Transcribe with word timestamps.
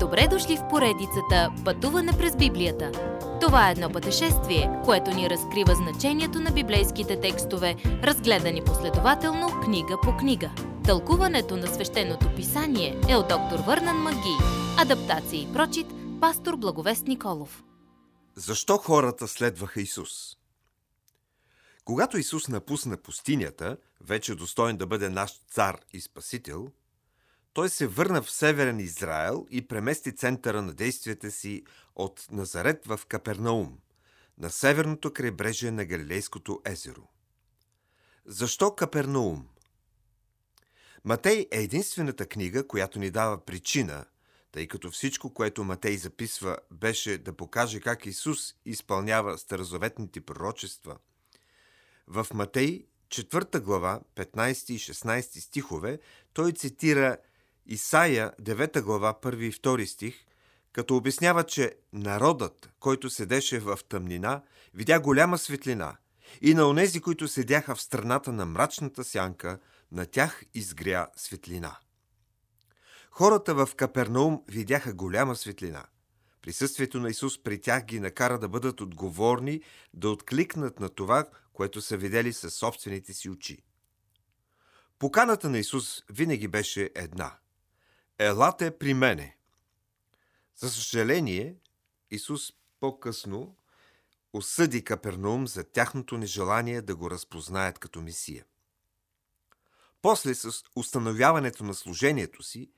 Добре 0.00 0.28
дошли 0.30 0.56
в 0.56 0.68
поредицата 0.70 1.52
Пътуване 1.64 2.12
през 2.18 2.36
Библията. 2.36 2.92
Това 3.40 3.68
е 3.68 3.72
едно 3.72 3.90
пътешествие, 3.90 4.80
което 4.84 5.10
ни 5.10 5.30
разкрива 5.30 5.74
значението 5.74 6.40
на 6.40 6.50
библейските 6.50 7.20
текстове, 7.20 7.76
разгледани 7.84 8.64
последователно 8.64 9.60
книга 9.64 9.96
по 10.02 10.16
книга. 10.16 10.50
Тълкуването 10.84 11.56
на 11.56 11.66
свещеното 11.66 12.34
писание 12.36 13.00
е 13.08 13.16
от 13.16 13.28
доктор 13.28 13.58
Върнан 13.66 13.96
Маги. 13.96 14.36
Адаптация 14.78 15.42
и 15.42 15.52
прочит, 15.52 15.86
пастор 16.20 16.56
Благовест 16.56 17.06
Николов. 17.06 17.64
Защо 18.34 18.78
хората 18.78 19.28
следваха 19.28 19.80
Исус? 19.80 20.36
Когато 21.84 22.18
Исус 22.18 22.48
напусна 22.48 22.96
пустинята, 22.96 23.76
вече 24.00 24.34
достоен 24.34 24.76
да 24.76 24.86
бъде 24.86 25.08
наш 25.08 25.32
цар 25.50 25.78
и 25.92 26.00
спасител, 26.00 26.68
той 27.58 27.68
се 27.68 27.86
върна 27.86 28.22
в 28.22 28.30
Северен 28.30 28.80
Израел 28.80 29.46
и 29.50 29.68
премести 29.68 30.16
центъра 30.16 30.62
на 30.62 30.74
действията 30.74 31.30
си 31.30 31.64
от 31.96 32.26
Назарет 32.30 32.86
в 32.86 33.00
Капернаум, 33.08 33.78
на 34.38 34.50
северното 34.50 35.12
крайбрежие 35.12 35.70
на 35.70 35.84
Галилейското 35.84 36.60
езеро. 36.64 37.08
Защо 38.26 38.74
Капернаум? 38.74 39.48
Матей 41.04 41.46
е 41.50 41.62
единствената 41.62 42.26
книга, 42.26 42.66
която 42.66 42.98
ни 42.98 43.10
дава 43.10 43.44
причина, 43.44 44.04
тъй 44.52 44.68
като 44.68 44.90
всичко, 44.90 45.34
което 45.34 45.64
Матей 45.64 45.96
записва, 45.96 46.58
беше 46.70 47.18
да 47.18 47.32
покаже 47.32 47.80
как 47.80 48.06
Исус 48.06 48.54
изпълнява 48.64 49.38
старозаветните 49.38 50.20
пророчества. 50.20 50.98
В 52.06 52.26
Матей, 52.34 52.86
4 53.08 53.60
глава, 53.60 54.00
15 54.16 54.72
и 54.72 54.78
16 54.78 55.20
стихове, 55.40 55.98
той 56.32 56.52
цитира 56.52 57.16
Исаия, 57.70 58.32
9 58.40 58.82
глава, 58.82 59.14
1 59.22 59.36
и 59.36 59.52
2 59.52 59.84
стих, 59.84 60.24
като 60.72 60.96
обяснява, 60.96 61.44
че 61.44 61.74
народът, 61.92 62.70
който 62.80 63.10
седеше 63.10 63.58
в 63.58 63.78
тъмнина, 63.88 64.42
видя 64.74 65.00
голяма 65.00 65.38
светлина 65.38 65.96
и 66.40 66.54
на 66.54 66.68
онези, 66.68 67.00
които 67.00 67.28
седяха 67.28 67.74
в 67.74 67.82
страната 67.82 68.32
на 68.32 68.46
мрачната 68.46 69.04
сянка, 69.04 69.58
на 69.92 70.06
тях 70.06 70.44
изгря 70.54 71.08
светлина. 71.16 71.76
Хората 73.10 73.54
в 73.54 73.68
Капернаум 73.76 74.42
видяха 74.48 74.94
голяма 74.94 75.36
светлина. 75.36 75.84
Присъствието 76.42 77.00
на 77.00 77.10
Исус 77.10 77.42
при 77.42 77.60
тях 77.60 77.84
ги 77.84 78.00
накара 78.00 78.38
да 78.38 78.48
бъдат 78.48 78.80
отговорни, 78.80 79.62
да 79.94 80.10
откликнат 80.10 80.80
на 80.80 80.88
това, 80.88 81.24
което 81.52 81.80
са 81.80 81.96
видели 81.96 82.32
със 82.32 82.54
собствените 82.54 83.12
си 83.12 83.30
очи. 83.30 83.62
Поканата 84.98 85.50
на 85.50 85.58
Исус 85.58 86.02
винаги 86.10 86.48
беше 86.48 86.90
една– 86.94 87.36
Елате 88.20 88.78
при 88.78 88.94
мене. 88.94 89.36
За 90.56 90.70
съжаление, 90.70 91.56
Исус 92.10 92.52
по-късно 92.80 93.56
осъди 94.32 94.84
Капернаум 94.84 95.46
за 95.46 95.64
тяхното 95.64 96.18
нежелание 96.18 96.82
да 96.82 96.96
го 96.96 97.10
разпознаят 97.10 97.78
като 97.78 98.00
Месия. 98.00 98.44
После, 100.02 100.34
с 100.34 100.62
установяването 100.76 101.64
на 101.64 101.74
служението 101.74 102.42
си, 102.42 102.70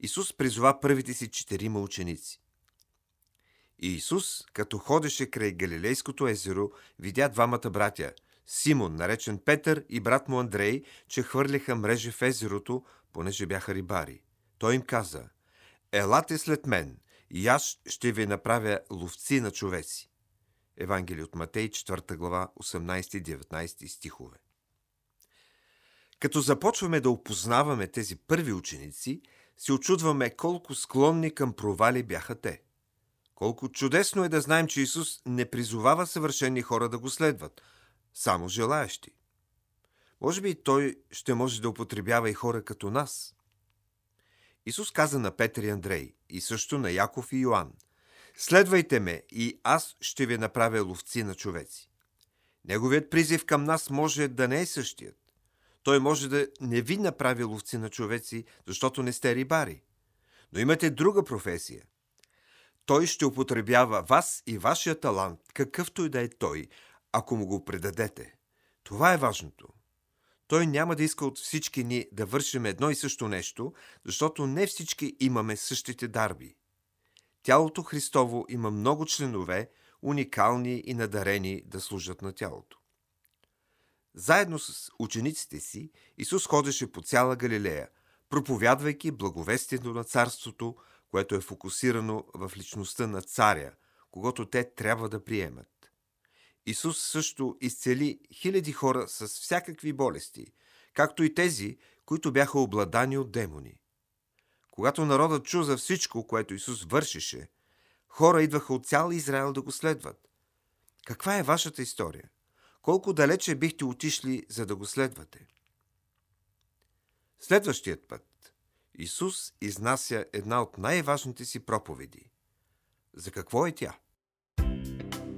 Исус 0.00 0.32
призова 0.32 0.80
първите 0.80 1.14
си 1.14 1.30
четирима 1.30 1.80
ученици. 1.80 2.40
И 3.78 3.88
Исус, 3.88 4.44
като 4.52 4.78
ходеше 4.78 5.30
край 5.30 5.52
Галилейското 5.52 6.26
езеро, 6.26 6.70
видя 6.98 7.28
двамата 7.28 7.70
братя– 7.70 8.12
Симон, 8.46 8.96
наречен 8.96 9.38
Петър, 9.38 9.84
и 9.88 10.00
брат 10.00 10.28
му 10.28 10.40
Андрей, 10.40 10.82
че 11.08 11.22
хвърляха 11.22 11.76
мрежи 11.76 12.10
в 12.10 12.22
езерото, 12.22 12.84
понеже 13.12 13.46
бяха 13.46 13.74
рибари. 13.74 14.22
Той 14.64 14.74
им 14.74 14.82
каза, 14.82 15.28
елате 15.92 16.38
след 16.38 16.66
мен 16.66 16.98
и 17.30 17.48
аз 17.48 17.78
ще 17.86 18.12
ви 18.12 18.26
направя 18.26 18.80
ловци 18.90 19.40
на 19.40 19.50
човеци. 19.50 20.10
Евангелие 20.76 21.24
от 21.24 21.34
Матей, 21.34 21.70
4 21.70 22.16
глава, 22.16 22.48
18-19 22.62 23.86
стихове. 23.86 24.36
Като 26.20 26.40
започваме 26.40 27.00
да 27.00 27.10
опознаваме 27.10 27.86
тези 27.86 28.16
първи 28.16 28.52
ученици, 28.52 29.22
се 29.56 29.72
очудваме 29.72 30.30
колко 30.30 30.74
склонни 30.74 31.34
към 31.34 31.52
провали 31.52 32.02
бяха 32.02 32.34
те. 32.34 32.62
Колко 33.34 33.68
чудесно 33.68 34.24
е 34.24 34.28
да 34.28 34.40
знаем, 34.40 34.66
че 34.66 34.80
Исус 34.80 35.22
не 35.26 35.50
призовава 35.50 36.06
съвършени 36.06 36.62
хора 36.62 36.88
да 36.88 36.98
го 36.98 37.10
следват, 37.10 37.62
само 38.14 38.48
желаящи. 38.48 39.10
Може 40.20 40.40
би 40.40 40.62
Той 40.62 40.96
ще 41.10 41.34
може 41.34 41.62
да 41.62 41.68
употребява 41.68 42.30
и 42.30 42.34
хора 42.34 42.64
като 42.64 42.90
нас– 42.90 43.34
Исус 44.66 44.90
каза 44.90 45.18
на 45.18 45.36
Петър 45.36 45.62
и 45.62 45.70
Андрей 45.70 46.14
и 46.30 46.40
също 46.40 46.78
на 46.78 46.90
Яков 46.90 47.32
и 47.32 47.36
Йоанн 47.36 47.72
Следвайте 48.36 49.00
ме 49.00 49.22
и 49.30 49.60
аз 49.64 49.96
ще 50.00 50.26
ви 50.26 50.38
направя 50.38 50.82
ловци 50.82 51.22
на 51.22 51.34
човеци. 51.34 51.90
Неговият 52.64 53.10
призив 53.10 53.44
към 53.44 53.64
нас 53.64 53.90
може 53.90 54.28
да 54.28 54.48
не 54.48 54.60
е 54.60 54.66
същият. 54.66 55.16
Той 55.82 56.00
може 56.00 56.28
да 56.28 56.46
не 56.60 56.82
ви 56.82 56.96
направи 56.96 57.44
ловци 57.44 57.78
на 57.78 57.90
човеци, 57.90 58.44
защото 58.66 59.02
не 59.02 59.12
сте 59.12 59.34
рибари. 59.34 59.82
Но 60.52 60.60
имате 60.60 60.90
друга 60.90 61.24
професия. 61.24 61.82
Той 62.86 63.06
ще 63.06 63.24
употребява 63.24 64.02
вас 64.02 64.42
и 64.46 64.58
вашия 64.58 65.00
талант, 65.00 65.40
какъвто 65.54 66.04
и 66.04 66.08
да 66.08 66.20
е 66.20 66.28
той, 66.28 66.68
ако 67.12 67.36
му 67.36 67.46
го 67.46 67.64
предадете. 67.64 68.34
Това 68.82 69.12
е 69.12 69.16
важното. 69.16 69.68
Той 70.46 70.66
няма 70.66 70.96
да 70.96 71.02
иска 71.02 71.26
от 71.26 71.38
всички 71.38 71.84
ни 71.84 72.06
да 72.12 72.26
вършим 72.26 72.66
едно 72.66 72.90
и 72.90 72.94
също 72.94 73.28
нещо, 73.28 73.72
защото 74.04 74.46
не 74.46 74.66
всички 74.66 75.16
имаме 75.20 75.56
същите 75.56 76.08
дарби. 76.08 76.56
Тялото 77.42 77.82
Христово 77.82 78.46
има 78.48 78.70
много 78.70 79.06
членове, 79.06 79.70
уникални 80.02 80.82
и 80.86 80.94
надарени 80.94 81.62
да 81.66 81.80
служат 81.80 82.22
на 82.22 82.32
тялото. 82.32 82.78
Заедно 84.14 84.58
с 84.58 84.90
учениците 84.98 85.60
си 85.60 85.90
Исус 86.18 86.46
ходеше 86.46 86.92
по 86.92 87.02
цяла 87.02 87.36
Галилея, 87.36 87.88
проповядвайки 88.28 89.10
благовестието 89.10 89.94
на 89.94 90.04
царството, 90.04 90.76
което 91.10 91.34
е 91.34 91.40
фокусирано 91.40 92.24
в 92.34 92.52
личността 92.56 93.06
на 93.06 93.22
царя, 93.22 93.72
когато 94.10 94.46
те 94.50 94.74
трябва 94.74 95.08
да 95.08 95.24
приемат. 95.24 95.73
Исус 96.66 96.98
също 96.98 97.56
изцели 97.60 98.20
хиляди 98.32 98.72
хора 98.72 99.08
с 99.08 99.28
всякакви 99.28 99.92
болести, 99.92 100.46
както 100.92 101.24
и 101.24 101.34
тези, 101.34 101.78
които 102.06 102.32
бяха 102.32 102.58
обладани 102.58 103.18
от 103.18 103.32
демони. 103.32 103.80
Когато 104.70 105.04
народът 105.04 105.44
чу 105.44 105.62
за 105.62 105.76
всичко, 105.76 106.26
което 106.26 106.54
Исус 106.54 106.84
вършеше, 106.84 107.48
хора 108.08 108.42
идваха 108.42 108.74
от 108.74 108.86
цял 108.86 109.10
Израел 109.10 109.52
да 109.52 109.62
го 109.62 109.72
следват. 109.72 110.28
Каква 111.06 111.38
е 111.38 111.42
вашата 111.42 111.82
история? 111.82 112.30
Колко 112.82 113.12
далече 113.12 113.54
бихте 113.54 113.84
отишли, 113.84 114.46
за 114.48 114.66
да 114.66 114.76
го 114.76 114.86
следвате? 114.86 115.46
Следващият 117.40 118.08
път 118.08 118.54
Исус 118.94 119.52
изнася 119.60 120.24
една 120.32 120.62
от 120.62 120.78
най-важните 120.78 121.44
си 121.44 121.60
проповеди. 121.60 122.30
За 123.14 123.30
какво 123.30 123.66
е 123.66 123.72
тя? 123.72 123.98